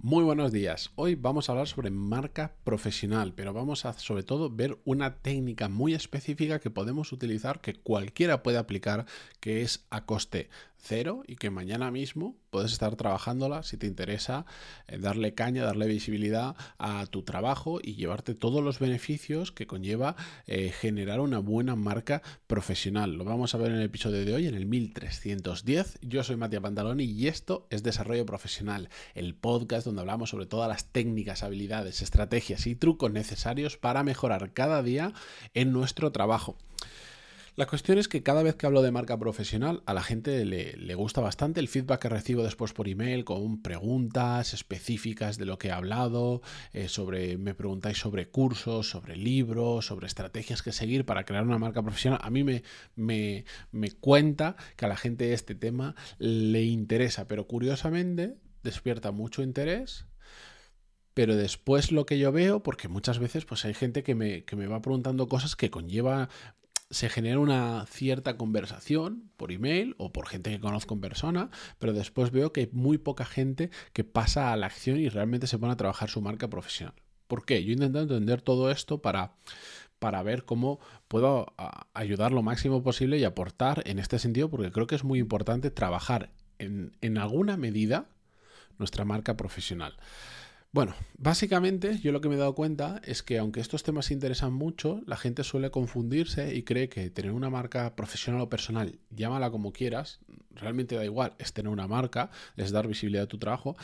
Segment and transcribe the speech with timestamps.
[0.00, 0.92] Muy buenos días.
[0.94, 5.68] Hoy vamos a hablar sobre marca profesional, pero vamos a sobre todo ver una técnica
[5.68, 9.06] muy específica que podemos utilizar, que cualquiera puede aplicar,
[9.40, 14.46] que es a coste cero y que mañana mismo puedes estar trabajándola si te interesa
[14.86, 20.16] eh, darle caña, darle visibilidad a tu trabajo y llevarte todos los beneficios que conlleva
[20.46, 23.14] eh, generar una buena marca profesional.
[23.14, 25.98] Lo vamos a ver en el episodio de hoy, en el 1310.
[26.02, 30.68] Yo soy Matías Pantaloni y esto es Desarrollo Profesional, el podcast donde hablamos sobre todas
[30.68, 35.12] las técnicas, habilidades, estrategias y trucos necesarios para mejorar cada día
[35.54, 36.56] en nuestro trabajo.
[37.58, 40.94] La cuestión es que cada vez que hablo de marca profesional a la gente le,
[40.94, 45.66] gusta bastante el feedback que recibo después por email con preguntas específicas de lo que
[45.66, 46.40] he hablado,
[46.72, 51.58] eh, sobre, me preguntáis sobre cursos, sobre libros, sobre estrategias que seguir para crear una
[51.58, 52.20] marca profesional.
[52.22, 52.62] A mí me,
[52.94, 59.42] me, me cuenta que a la gente este tema le interesa, pero curiosamente despierta mucho
[59.42, 60.06] interés
[61.12, 64.54] pero después lo que yo veo, porque muchas veces pues hay gente que me, que
[64.54, 66.28] me va preguntando cosas que conlleva
[66.90, 71.92] se genera una cierta conversación por email o por gente que conozco en persona, pero
[71.92, 75.58] después veo que hay muy poca gente que pasa a la acción y realmente se
[75.58, 76.94] pone a trabajar su marca profesional.
[77.26, 77.62] ¿Por qué?
[77.62, 79.34] Yo intento entender todo esto para,
[79.98, 81.52] para ver cómo puedo
[81.92, 85.70] ayudar lo máximo posible y aportar en este sentido, porque creo que es muy importante
[85.70, 88.08] trabajar en, en alguna medida
[88.78, 89.96] nuestra marca profesional.
[90.78, 94.52] Bueno, básicamente yo lo que me he dado cuenta es que aunque estos temas interesan
[94.52, 99.50] mucho, la gente suele confundirse y cree que tener una marca profesional o personal, llámala
[99.50, 100.20] como quieras,
[100.52, 103.76] realmente da igual, es tener una marca, es dar visibilidad a tu trabajo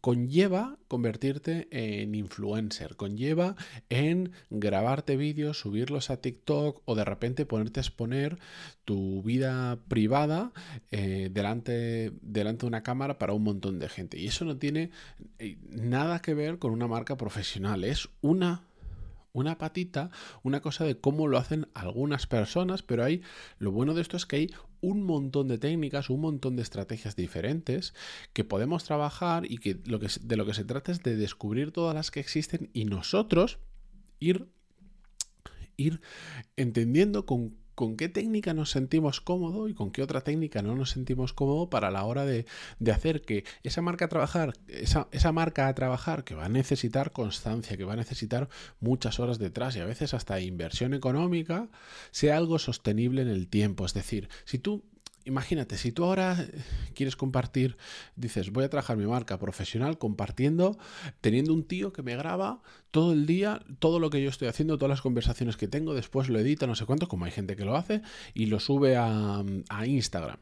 [0.00, 3.56] conlleva convertirte en influencer, conlleva
[3.88, 8.38] en grabarte vídeos, subirlos a TikTok o de repente ponerte a exponer
[8.84, 10.52] tu vida privada
[10.90, 14.18] eh, delante, delante de una cámara para un montón de gente.
[14.18, 14.90] Y eso no tiene
[15.38, 18.62] eh, nada que ver con una marca profesional, es una
[19.36, 20.10] una patita,
[20.42, 23.22] una cosa de cómo lo hacen algunas personas, pero hay
[23.58, 27.16] lo bueno de esto es que hay un montón de técnicas, un montón de estrategias
[27.16, 27.94] diferentes
[28.32, 32.10] que podemos trabajar y que, de lo que se trata es de descubrir todas las
[32.10, 33.58] que existen y nosotros
[34.18, 34.48] ir
[35.78, 36.00] ir
[36.56, 40.90] entendiendo con con qué técnica nos sentimos cómodo y con qué otra técnica no nos
[40.90, 42.46] sentimos cómodo para la hora de,
[42.90, 47.12] hacer que esa marca a trabajar, esa, esa, marca a trabajar que va a necesitar
[47.12, 48.48] constancia, que va a necesitar
[48.80, 51.68] muchas horas detrás y a veces hasta inversión económica,
[52.12, 53.84] sea algo sostenible en el tiempo.
[53.84, 54.82] Es decir, si tú
[55.26, 56.62] imagínate, si tú ahora eh,
[56.94, 57.76] quieres compartir,
[58.14, 60.78] dices, voy a trabajar mi marca profesional compartiendo,
[61.20, 64.78] teniendo un tío que me graba todo el día, todo lo que yo estoy haciendo,
[64.78, 67.64] todas las conversaciones que tengo, después lo edita, no sé cuánto, como hay gente que
[67.64, 68.02] lo hace,
[68.34, 70.38] y lo sube a, a Instagram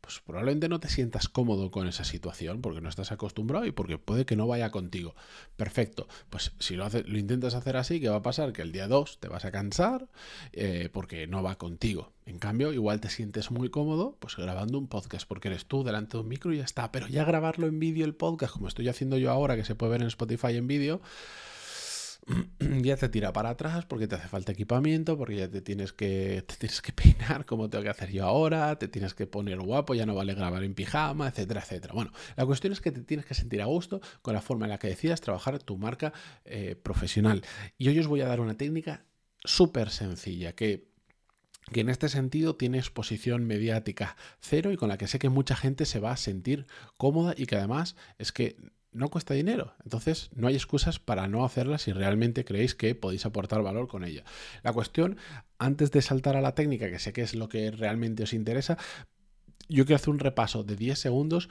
[0.00, 3.98] pues probablemente no te sientas cómodo con esa situación porque no estás acostumbrado y porque
[3.98, 5.14] puede que no vaya contigo.
[5.56, 8.52] Perfecto, pues si lo, lo intentas hacer así, ¿qué va a pasar?
[8.52, 10.08] Que el día 2 te vas a cansar
[10.52, 12.12] eh, porque no va contigo.
[12.26, 16.16] En cambio, igual te sientes muy cómodo pues grabando un podcast porque eres tú delante
[16.16, 16.92] de un micro y ya está.
[16.92, 19.92] Pero ya grabarlo en vídeo el podcast, como estoy haciendo yo ahora, que se puede
[19.92, 21.00] ver en Spotify en vídeo,
[22.82, 26.44] ya te tira para atrás porque te hace falta equipamiento, porque ya te tienes que,
[26.46, 29.94] te tienes que peinar como tengo que hacer yo ahora, te tienes que poner guapo,
[29.94, 31.94] ya no vale grabar en pijama, etcétera, etcétera.
[31.94, 34.70] Bueno, la cuestión es que te tienes que sentir a gusto con la forma en
[34.70, 36.12] la que decidas trabajar tu marca
[36.44, 37.42] eh, profesional.
[37.78, 39.04] Y hoy os voy a dar una técnica
[39.44, 40.88] súper sencilla que
[41.72, 45.54] que en este sentido tiene exposición mediática cero y con la que sé que mucha
[45.54, 48.56] gente se va a sentir cómoda y que además es que
[48.98, 49.74] no cuesta dinero.
[49.84, 54.04] Entonces no hay excusas para no hacerla si realmente creéis que podéis aportar valor con
[54.04, 54.24] ella.
[54.62, 55.16] La cuestión,
[55.58, 58.76] antes de saltar a la técnica, que sé que es lo que realmente os interesa,
[59.68, 61.48] yo quiero hacer un repaso de 10 segundos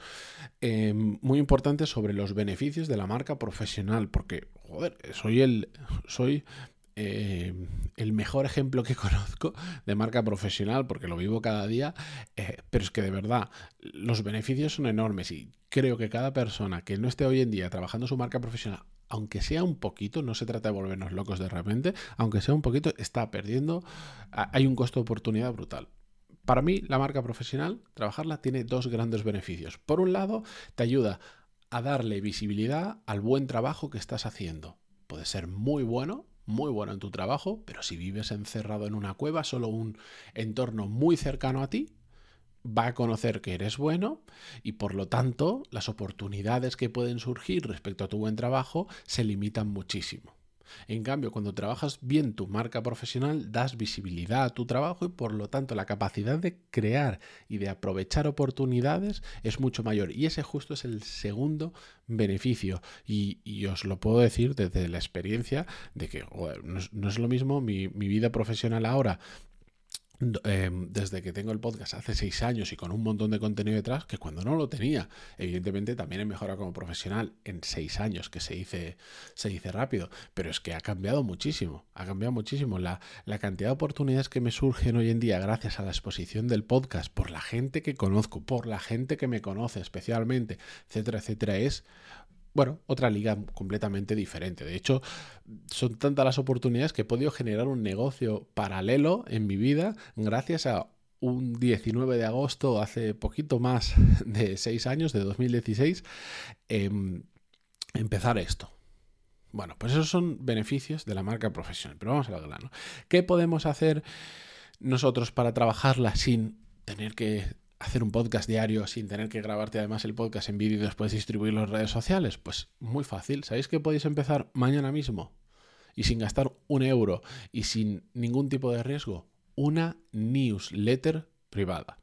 [0.60, 5.68] eh, muy importante sobre los beneficios de la marca profesional, porque, joder, soy el,
[6.06, 6.44] soy
[7.00, 7.54] eh,
[7.96, 9.54] el mejor ejemplo que conozco
[9.86, 11.94] de marca profesional, porque lo vivo cada día,
[12.36, 16.82] eh, pero es que de verdad los beneficios son enormes y creo que cada persona
[16.82, 20.34] que no esté hoy en día trabajando su marca profesional, aunque sea un poquito, no
[20.34, 23.84] se trata de volvernos locos de repente, aunque sea un poquito, está perdiendo,
[24.32, 25.88] hay un costo de oportunidad brutal.
[26.44, 29.78] Para mí, la marca profesional, trabajarla, tiene dos grandes beneficios.
[29.78, 30.42] Por un lado,
[30.74, 31.20] te ayuda
[31.70, 34.78] a darle visibilidad al buen trabajo que estás haciendo.
[35.06, 39.14] Puede ser muy bueno, muy bueno en tu trabajo, pero si vives encerrado en una
[39.14, 39.98] cueva, solo un
[40.34, 41.90] entorno muy cercano a ti
[42.66, 44.22] va a conocer que eres bueno
[44.62, 49.24] y por lo tanto las oportunidades que pueden surgir respecto a tu buen trabajo se
[49.24, 50.37] limitan muchísimo.
[50.86, 55.32] En cambio, cuando trabajas bien tu marca profesional, das visibilidad a tu trabajo y por
[55.32, 60.12] lo tanto la capacidad de crear y de aprovechar oportunidades es mucho mayor.
[60.12, 61.72] Y ese justo es el segundo
[62.06, 62.82] beneficio.
[63.06, 66.24] Y, os lo puedo decir desde la experiencia de que
[66.62, 69.18] no, es, lo mismo mi, vida profesional ahora
[70.20, 73.76] Em, desde que tengo el podcast hace seis años y con un montón de contenido
[73.76, 75.08] detrás que cuando no lo tenía.
[75.36, 78.96] Evidentemente también he mejorado como profesional en seis años, que se dice,
[79.34, 82.80] se dice rápido, pero es que ha cambiado muchísimo, ha cambiado muchísimo.
[82.80, 86.48] La, la cantidad de oportunidades que me surgen hoy en día gracias a la exposición
[86.48, 91.18] del podcast, por la gente que conozco, por la gente que me conoce especialmente, etcétera,
[91.18, 91.84] etcétera, es
[92.54, 94.64] bueno, otra liga completamente diferente.
[94.64, 95.02] De hecho,
[95.70, 100.66] son tantas las oportunidades que he podido generar un negocio paralelo en mi vida gracias
[100.66, 100.88] a
[101.20, 103.94] un 19 de agosto, hace poquito más
[104.26, 106.04] de seis años, de 2016,
[106.68, 107.24] em,
[107.94, 108.70] empezar esto.
[109.50, 111.96] Bueno, pues esos son beneficios de la marca profesional.
[111.98, 112.70] Pero vamos a lo grano.
[113.08, 114.02] ¿Qué podemos hacer
[114.78, 120.04] nosotros para trabajarla sin tener que hacer un podcast diario sin tener que grabarte además
[120.04, 122.38] el podcast en vídeo y después distribuirlo en redes sociales?
[122.38, 123.44] Pues muy fácil.
[123.44, 125.32] ¿Sabéis que podéis empezar mañana mismo?
[125.94, 127.22] Y sin gastar un euro
[127.52, 129.28] y sin ningún tipo de riesgo.
[129.54, 131.98] Una newsletter privada.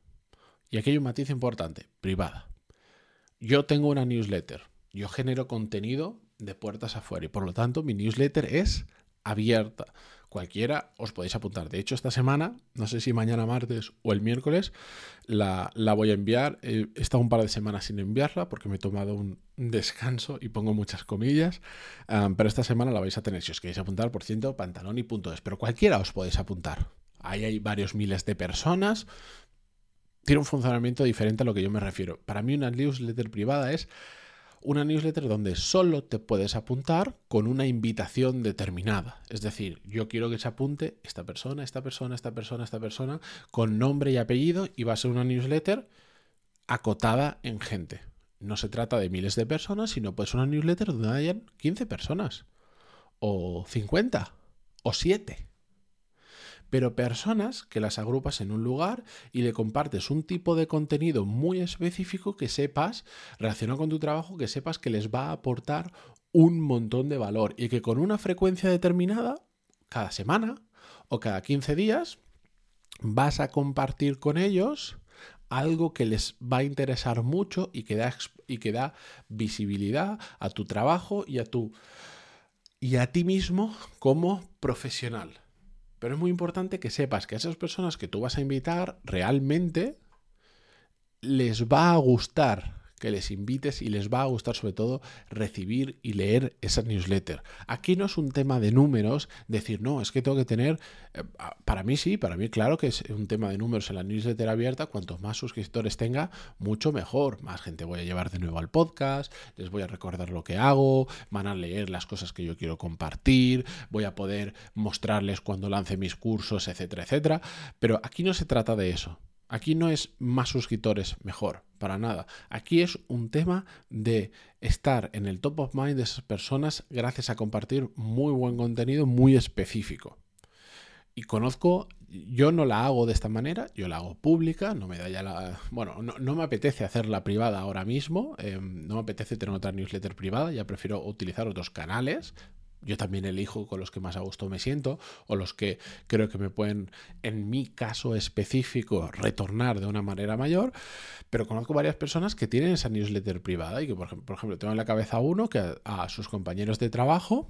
[0.69, 2.49] Y aquí hay un matiz importante, privada.
[3.39, 4.63] Yo tengo una newsletter.
[4.91, 8.85] Yo genero contenido de puertas afuera y por lo tanto mi newsletter es
[9.23, 9.93] abierta
[10.35, 11.69] cualquiera os podéis apuntar.
[11.69, 14.73] De hecho, esta semana, no sé si mañana martes o el miércoles,
[15.27, 16.59] la, voy a enviar.
[16.61, 20.49] He estado un par de semanas sin enviarla porque me he tomado un descanso y
[20.49, 21.61] pongo muchas comillas.
[22.35, 23.43] pero esta semana la vais a tener.
[23.43, 25.39] Si os queréis apuntar, por ciento, pantalón y punto es.
[25.39, 26.89] Pero cualquiera os podéis apuntar.
[27.19, 29.07] Ahí hay varios miles de personas.
[30.25, 32.19] Tiene un funcionamiento diferente a lo que yo me refiero.
[32.25, 33.87] Para mí una newsletter privada es
[34.65, 39.21] una newsletter donde solo te puedes apuntar con una invitación determinada.
[39.29, 43.21] Es decir, yo quiero que se apunte esta persona, esta persona, esta persona, esta persona,
[43.51, 45.87] con nombre y apellido y va a ser una newsletter
[46.67, 48.01] acotada en gente.
[48.39, 52.45] No se trata de miles de personas, sino pues una newsletter donde hayan 15 personas,
[53.19, 54.33] o 50,
[54.83, 55.44] o 7
[56.69, 61.25] pero personas que las agrupas en un lugar y le compartes un tipo de contenido
[61.25, 63.05] muy específico que sepas,
[63.39, 65.91] relacionado con tu trabajo, que sepas que les va a aportar
[66.31, 69.35] un montón de valor y que con una frecuencia determinada,
[69.89, 70.55] cada semana
[71.07, 72.19] o cada 15 días,
[73.01, 74.97] vas a compartir con ellos
[75.49, 78.13] algo que les va a interesar mucho y que da,
[78.47, 78.93] y que da
[79.29, 81.71] visibilidad a tu trabajo y a tu
[82.79, 85.44] y a ti mismo como profesional.
[85.99, 88.99] Pero es muy importante que sepas que a esas personas que tú vas a invitar
[89.03, 89.97] realmente
[91.21, 94.99] les va a gustar que les invites y les va a gustar sobre todo
[95.29, 97.43] recibir y leer esa newsletter.
[97.67, 100.79] Aquí no es un tema de números, decir, no, es que tengo que tener,
[101.13, 101.21] eh,
[101.65, 104.49] para mí sí, para mí claro que es un tema de números en la newsletter
[104.49, 108.71] abierta, cuantos más suscriptores tenga, mucho mejor, más gente voy a llevar de nuevo al
[108.71, 112.57] podcast, les voy a recordar lo que hago, van a leer las cosas que yo
[112.57, 117.41] quiero compartir, voy a poder mostrarles cuando lance mis cursos, etcétera, etcétera,
[117.77, 119.19] pero aquí no se trata de eso.
[119.55, 122.27] Aquí no es más suscriptores mejor, para nada.
[122.49, 127.29] Aquí es un tema de estar en el top of mind de esas personas gracias
[127.29, 130.17] a compartir muy buen contenido muy específico.
[131.15, 134.97] Y conozco, yo no la hago de esta manera, yo la hago pública, no me
[134.97, 135.57] da ya la...
[135.71, 140.17] Bueno, no, me apetece hacerla privada ahora mismo, em, no me apetece tener otra newsletter
[140.17, 142.33] privada, ya prefiero utilizar otros canales,
[142.81, 146.29] yo también elijo con los que más a gusto me siento o los que creo
[146.29, 146.91] que me pueden,
[147.23, 150.71] en mi caso específico, retornar de una manera mayor.
[151.29, 154.77] Pero conozco varias personas que tienen esa newsletter privada y que, por ejemplo, tengo en
[154.77, 157.49] la cabeza uno que a sus compañeros de trabajo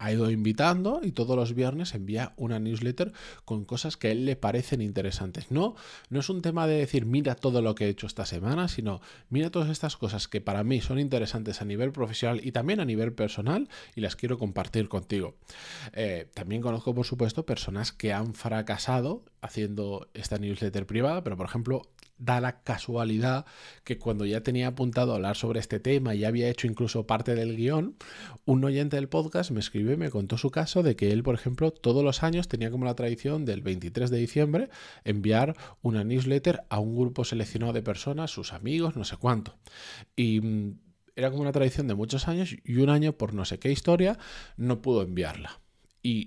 [0.00, 3.12] ha ido invitando y todos los viernes envía una newsletter
[3.44, 5.50] con cosas que a él le parecen interesantes.
[5.50, 5.76] No,
[6.08, 9.02] no es un tema de decir mira todo lo que he hecho esta semana, sino
[9.28, 12.86] mira todas estas cosas que para mí son interesantes a nivel profesional y también a
[12.86, 15.36] nivel personal y las quiero compartir contigo.
[15.92, 21.44] Eh, también conozco, por supuesto, personas que han fracasado haciendo esta newsletter privada, pero por
[21.46, 21.82] ejemplo
[22.20, 23.46] da la casualidad
[23.82, 27.34] que cuando ya tenía apuntado a hablar sobre este tema y había hecho incluso parte
[27.34, 27.96] del guion,
[28.44, 31.34] un oyente del podcast me escribió y me contó su caso de que él, por
[31.34, 34.68] ejemplo, todos los años tenía como la tradición del 23 de diciembre
[35.04, 39.58] enviar una newsletter a un grupo seleccionado de personas, sus amigos, no sé cuánto.
[40.14, 40.78] Y mm,
[41.16, 44.18] era como una tradición de muchos años y un año por no sé qué historia
[44.56, 45.60] no pudo enviarla.
[46.02, 46.26] Y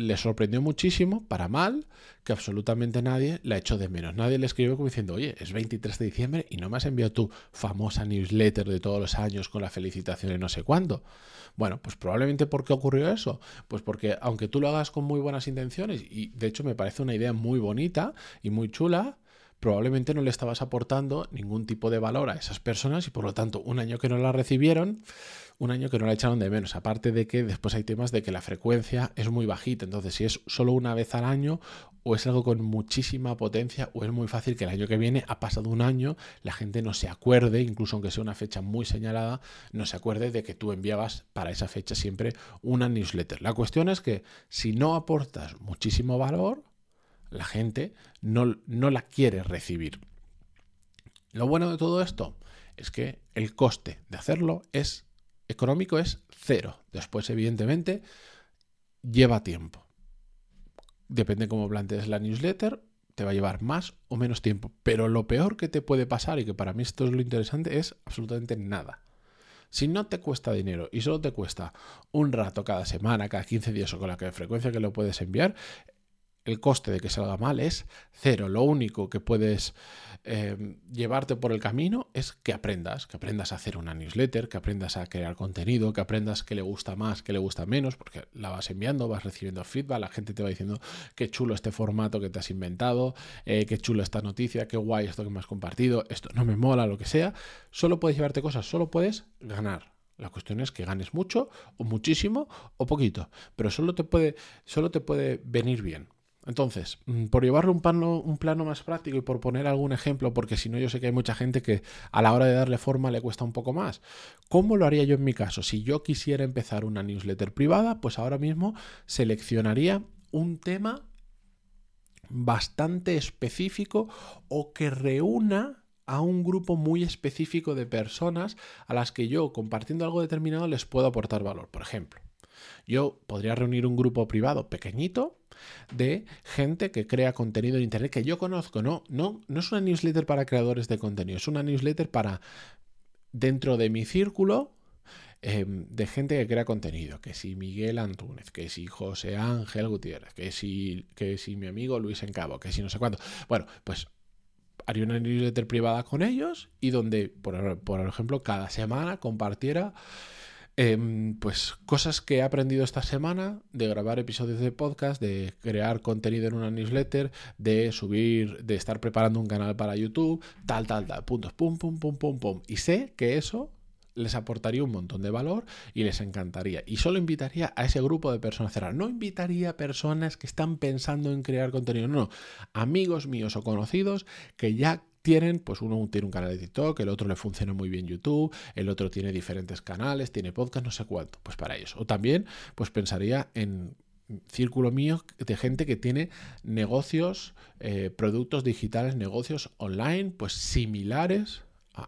[0.00, 1.86] le sorprendió muchísimo, para mal,
[2.24, 4.14] que absolutamente nadie la echó de menos.
[4.14, 7.12] Nadie le escribió como diciendo, oye, es 23 de diciembre y no me has enviado
[7.12, 11.02] tu famosa newsletter de todos los años con la felicitación y no sé cuándo.
[11.56, 13.40] Bueno, pues probablemente ¿por qué ocurrió eso?
[13.68, 17.02] Pues porque aunque tú lo hagas con muy buenas intenciones, y de hecho me parece
[17.02, 19.18] una idea muy bonita y muy chula,
[19.60, 23.34] probablemente no le estabas aportando ningún tipo de valor a esas personas y por lo
[23.34, 25.02] tanto un año que no la recibieron,
[25.58, 26.74] un año que no la echaron de menos.
[26.74, 30.24] Aparte de que después hay temas de que la frecuencia es muy bajita, entonces si
[30.24, 31.60] es solo una vez al año
[32.02, 35.24] o es algo con muchísima potencia o es muy fácil que el año que viene
[35.28, 38.86] ha pasado un año, la gente no se acuerde, incluso aunque sea una fecha muy
[38.86, 43.42] señalada, no se acuerde de que tú enviabas para esa fecha siempre una newsletter.
[43.42, 46.62] La cuestión es que si no aportas muchísimo valor,
[47.30, 50.00] la gente no, no la quiere recibir.
[51.32, 52.36] Lo bueno de todo esto
[52.76, 55.04] es que el coste de hacerlo es
[55.48, 56.80] económico, es cero.
[56.92, 58.02] Después, evidentemente,
[59.02, 59.86] lleva tiempo.
[61.08, 62.82] Depende cómo plantees la newsletter,
[63.14, 64.72] te va a llevar más o menos tiempo.
[64.82, 67.78] Pero lo peor que te puede pasar, y que para mí esto es lo interesante,
[67.78, 69.02] es absolutamente nada.
[69.70, 71.72] Si no te cuesta dinero y solo te cuesta
[72.10, 75.54] un rato cada semana, cada 15 días o con la frecuencia que lo puedes enviar,
[76.44, 78.48] el coste de que salga mal es cero.
[78.48, 79.74] Lo único que puedes
[80.24, 84.56] eh, llevarte por el camino es que aprendas, que aprendas a hacer una newsletter, que
[84.56, 88.24] aprendas a crear contenido, que aprendas qué le gusta más, qué le gusta menos, porque
[88.32, 90.80] la vas enviando, vas recibiendo feedback, la gente te va diciendo
[91.14, 95.06] qué chulo este formato que te has inventado, eh, qué chulo esta noticia, qué guay
[95.06, 97.34] esto que me has compartido, esto no me mola, lo que sea.
[97.70, 99.92] Solo puedes llevarte cosas, solo puedes ganar.
[100.18, 104.34] La cuestión es que ganes mucho o muchísimo o poquito, pero solo te puede,
[104.66, 106.08] solo te puede venir bien.
[106.46, 110.32] Entonces, mm, por llevarlo un plano, un plano más práctico y por poner algún ejemplo,
[110.32, 111.82] porque si no yo sé que hay mucha gente que
[112.12, 114.00] a la hora de darle forma le cuesta un poco más.
[114.48, 115.62] ¿Cómo lo haría yo en mi caso?
[115.62, 118.74] Si yo quisiera empezar una newsletter privada, pues ahora mismo
[119.06, 121.02] seleccionaría un tema
[122.30, 124.08] bastante específico
[124.48, 128.56] o que reúna a un grupo muy específico de personas
[128.86, 131.68] a las que yo, compartiendo algo determinado, les puedo aportar valor.
[131.68, 132.20] Por ejemplo,
[132.86, 135.38] yo podría reunir un grupo privado pequeñito
[135.92, 138.82] de gente que crea contenido en Internet que yo conozco.
[138.82, 142.40] No, no, no es una newsletter para creadores de contenido, es una newsletter para
[143.32, 144.72] dentro de mi círculo
[145.42, 150.34] em, de gente que crea contenido, que si Miguel Antúnez, que si José Ángel Gutiérrez,
[150.34, 153.18] que si, que si mi amigo Luis Encabo, que si no sé cuánto.
[153.48, 154.08] Bueno, pues
[154.86, 159.94] haría una newsletter privada con ellos y donde, por, por ejemplo, cada semana compartiera
[160.82, 166.00] Em, pues cosas que he aprendido esta semana de grabar episodios de podcast, de crear
[166.00, 171.06] contenido en una newsletter, de subir, de estar preparando un canal para YouTube, tal, tal,
[171.06, 172.62] tal, puntos, pum, pum, pum, pum, pum.
[172.66, 173.70] Y sé que eso
[174.14, 176.82] les aportaría un montón de valor y les encantaría.
[176.86, 178.96] Y solo invitaría a ese grupo de personas cerradas.
[178.96, 182.30] No invitaría a personas que están pensando en crear contenido, no.
[182.72, 184.24] Amigos míos o conocidos
[184.56, 187.88] que ya tienen, pues uno tiene un canal de TikTok, el otro le funciona muy
[187.88, 191.94] bien YouTube, el otro tiene diferentes canales, tiene podcast, no sé cuánto, pues para ellos.
[191.96, 193.94] O también, pues pensaría en
[194.46, 196.30] círculo mío de gente que tiene
[196.62, 201.62] negocios, eh, productos digitales, negocios online, pues similares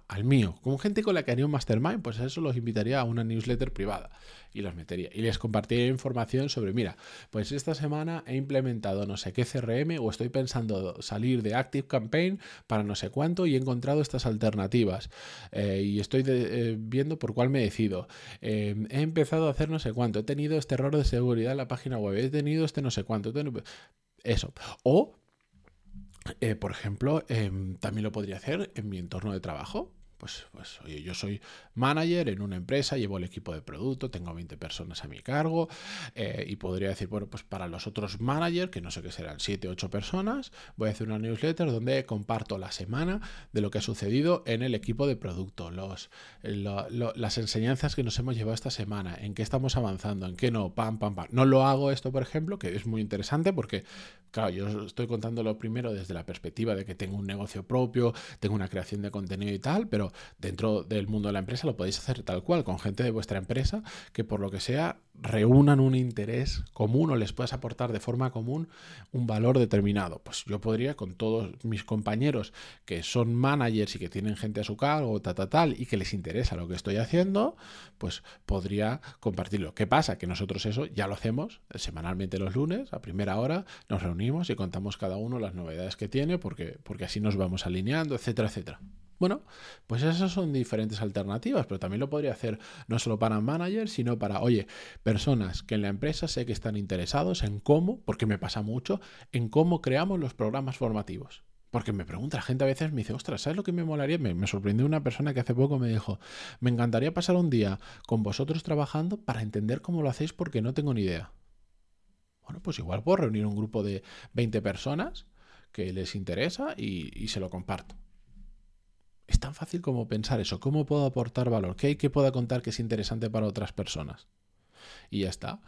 [0.08, 0.56] al mío.
[0.62, 3.72] Como gente con la que haría un mastermind, pues eso los invitaría a una newsletter
[3.72, 4.10] privada
[4.52, 5.10] y los metería.
[5.12, 6.96] Y les compartiría información sobre, mira,
[7.30, 11.86] pues esta semana he implementado no sé qué CRM o estoy pensando salir de Active
[11.86, 15.10] Campaign para no sé cuánto y he encontrado estas alternativas.
[15.52, 18.08] Eh, y estoy eh, viendo por cuál me decido.
[18.40, 20.20] Eh, he empezado a hacer no sé cuánto.
[20.20, 22.16] He tenido este error de seguridad en la página web.
[22.16, 23.32] He tenido este no sé cuánto.
[24.24, 24.52] Eso.
[24.82, 25.21] O
[26.40, 29.92] eh, por ejemplo, em, también lo podría hacer en mi entorno de trabajo.
[30.22, 31.40] Pues, pues, oye, yo soy
[31.74, 35.68] manager en una empresa, llevo el equipo de producto, tengo 20 personas a mi cargo
[36.14, 39.40] eh, y podría decir, bueno, pues para los otros managers, que no sé qué serán,
[39.40, 43.20] 7, 8 personas, voy a hacer una newsletter donde comparto la semana
[43.52, 46.08] de lo que ha sucedido en el equipo de producto, los,
[46.44, 50.72] las enseñanzas que nos hemos llevado esta semana, en qué estamos avanzando, en qué no,
[50.72, 51.26] pam, pam, pam.
[51.32, 53.82] No lo hago esto, por ejemplo, que es muy interesante porque,
[54.30, 58.54] claro, yo estoy contándolo primero desde la perspectiva de que tengo un negocio propio, tengo
[58.54, 61.98] una creación de contenido y tal, pero dentro del mundo de la empresa lo podéis
[61.98, 65.94] hacer tal cual, con gente de vuestra empresa que por lo que sea reúnan un
[65.94, 68.68] interés común o les puedas aportar de forma común
[69.12, 70.20] un valor determinado.
[70.24, 72.52] Pues yo podría con todos mis compañeros
[72.84, 75.96] que son managers y que tienen gente a su cargo, tal, tal, tal, y que
[75.96, 77.56] les interesa lo que estoy haciendo,
[77.98, 79.74] pues podría compartirlo.
[79.74, 80.18] ¿Qué pasa?
[80.18, 84.54] Que nosotros eso ya lo hacemos semanalmente los lunes, a primera hora, nos reunimos y
[84.54, 88.80] contamos cada uno las novedades que tiene, porque, porque así nos vamos alineando, etcétera, etcétera.
[89.22, 89.42] Bueno,
[89.86, 94.18] pues esas son diferentes alternativas, pero también lo podría hacer no solo para managers, sino
[94.18, 94.66] para, oye,
[95.04, 99.00] personas que en la empresa sé que están interesados en cómo, porque me pasa mucho,
[99.30, 101.44] en cómo creamos los programas formativos.
[101.70, 104.18] Porque me pregunta la gente a veces, me dice, ostras, ¿sabes lo que me molaría?
[104.18, 106.18] Me, me, sorprendió una persona que hace poco me dijo,
[106.58, 110.74] me encantaría pasar un día con vosotros trabajando para entender cómo lo hacéis porque no
[110.74, 111.30] tengo ni idea.
[112.42, 114.02] Bueno, pues igual puedo reunir un grupo de
[114.32, 115.26] 20 personas
[115.70, 117.94] que les interesa y, y se lo comparto.
[119.32, 121.74] Es tan fácil como pensar eso, ¿cómo puedo aportar valor?
[121.74, 124.28] ¿Qué hay que pueda contar que es interesante para otras personas?
[125.08, 125.60] Y ya está.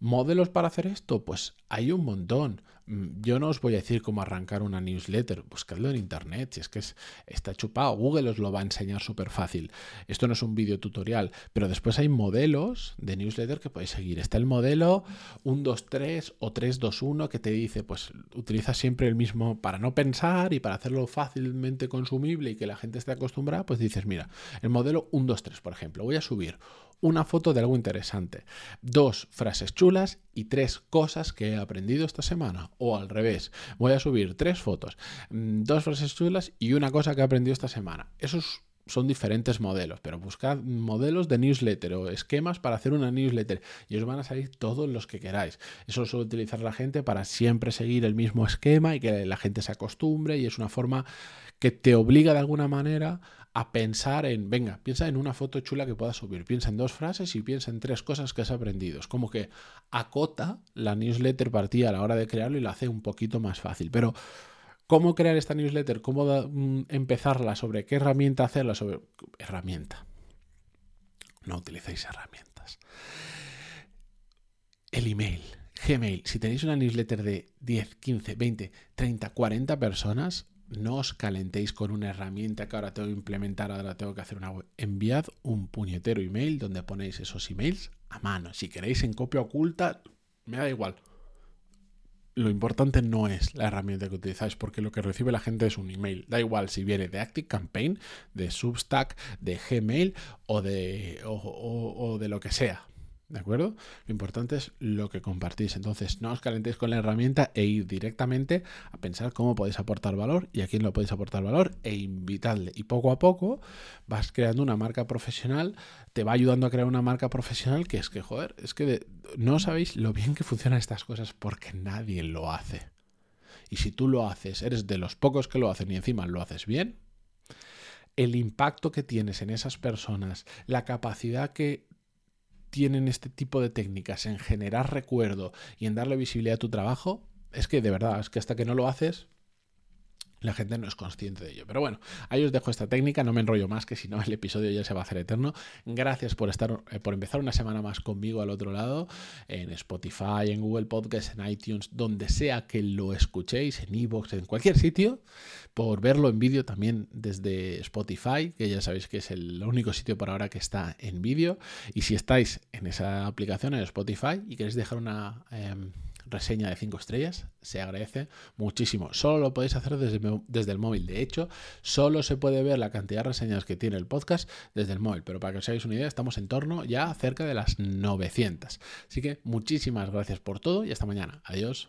[0.00, 1.24] ¿Modelos para hacer esto?
[1.24, 2.62] Pues hay un montón.
[2.88, 6.60] Mm, yo no os voy a decir cómo arrancar una newsletter, buscadlo en internet, si
[6.60, 9.70] es que es, está chupado, Google os lo va a enseñar súper fácil.
[10.06, 14.18] Esto no es un vídeo tutorial, pero después hay modelos de newsletter que podéis seguir.
[14.18, 15.04] Está el modelo
[15.42, 20.60] 123 o 321 que te dice, pues utiliza siempre el mismo para no pensar y
[20.60, 24.30] para hacerlo fácilmente consumible y que la gente esté acostumbrada, pues dices, mira,
[24.62, 26.58] el modelo 123, por ejemplo, voy a subir
[27.00, 28.44] una foto de algo interesante,
[28.82, 32.70] dos frases chulas y tres cosas que he aprendido esta semana.
[32.78, 34.98] O al revés, voy a subir tres fotos,
[35.30, 38.10] mm, dos frases chulas y una cosa que he aprendido esta semana.
[38.18, 43.60] Esos son diferentes modelos, pero buscad modelos de newsletter o esquemas para hacer una newsletter
[43.88, 45.58] y os van a salir todos los que queráis.
[45.86, 49.62] Eso suele utilizar la gente para siempre seguir el mismo esquema y que la gente
[49.62, 51.04] se acostumbre y es una forma
[51.58, 53.20] que te obliga de alguna manera
[53.58, 56.92] a pensar en, venga, piensa en una foto chula que puedas subir, piensa en dos
[56.92, 59.00] frases y piensa en tres cosas que has aprendido.
[59.00, 59.50] Es como que
[59.90, 63.40] acota la newsletter para ti a la hora de crearlo y la hace un poquito
[63.40, 63.90] más fácil.
[63.90, 64.14] Pero,
[64.86, 66.00] ¿cómo crear esta newsletter?
[66.02, 67.56] ¿Cómo mm, empezarla?
[67.56, 68.76] ¿Sobre qué herramienta hacerla?
[68.76, 69.00] Sobre
[69.40, 70.06] herramienta.
[71.44, 72.78] No utilicéis herramientas.
[74.92, 75.42] El email.
[75.84, 81.72] Gmail, si tenéis una newsletter de 10, 15, 20, 30, 40 personas, no os calentéis
[81.72, 84.66] con una herramienta que ahora tengo que implementar, ahora tengo que hacer una web.
[84.76, 88.52] Enviad un puñetero email donde ponéis esos emails a mano.
[88.54, 90.02] Si queréis en copia oculta,
[90.44, 90.96] me da igual.
[92.34, 95.76] Lo importante no es la herramienta que utilizáis, porque lo que recibe la gente es
[95.76, 96.24] un email.
[96.28, 97.98] Da igual si viene de Active Campaign,
[98.34, 100.14] de Substack, de Gmail
[100.46, 102.88] o de, o de lo que sea.
[103.28, 103.76] ¿De acuerdo?
[104.06, 105.76] Lo importante es lo que compartís.
[105.76, 110.16] Entonces, no os calentéis con la herramienta e ir directamente a pensar cómo podéis aportar
[110.16, 112.72] valor y a quién lo podéis aportar valor e invitadle.
[112.74, 113.60] Y poco a poco
[114.06, 115.76] vas creando una marca profesional,
[116.14, 119.58] te va ayudando a crear una marca profesional que es que, joder, es que no
[119.58, 122.88] sabéis lo bien que funcionan estas cosas porque nadie lo hace.
[123.68, 126.40] Y si tú lo haces, eres de los pocos que lo hacen y encima lo
[126.40, 126.96] haces bien,
[128.16, 131.86] el impacto que tienes en esas personas, la capacidad que
[132.70, 137.22] tienen este tipo de técnicas en generar recuerdo y en darle visibilidad a tu trabajo,
[137.52, 139.28] es que de verdad, es que hasta que no lo haces,
[140.40, 141.64] la gente no es consciente de ello.
[141.66, 144.32] Pero bueno, ahí os dejo esta técnica, no me enrollo más, que si no el
[144.32, 145.54] episodio ya se va a hacer eterno.
[145.84, 149.08] Gracias por estar, eh, por empezar una semana más conmigo al otro lado,
[149.48, 154.44] en Spotify, en Google Podcasts, en iTunes, donde sea que lo escuchéis, en Evox, en
[154.44, 155.20] cualquier sitio,
[155.74, 160.16] por verlo en vídeo también desde Spotify, que ya sabéis que es el único sitio
[160.16, 161.58] por ahora que está en vídeo.
[161.94, 165.44] Y si estáis en esa aplicación, en Spotify, y queréis dejar una...
[165.50, 165.92] Em,
[166.30, 169.12] reseña de 5 estrellas, se agradece muchísimo.
[169.12, 171.06] Solo lo podéis hacer desde, desde, el móvil.
[171.06, 171.48] De hecho,
[171.82, 175.22] solo se puede ver la cantidad de reseñas que tiene el podcast desde el móvil.
[175.22, 178.80] Pero para que os hagáis una idea, estamos en torno ya cerca de las 900.
[179.08, 181.40] Así que muchísimas gracias por todo y hasta mañana.
[181.44, 181.86] Adiós.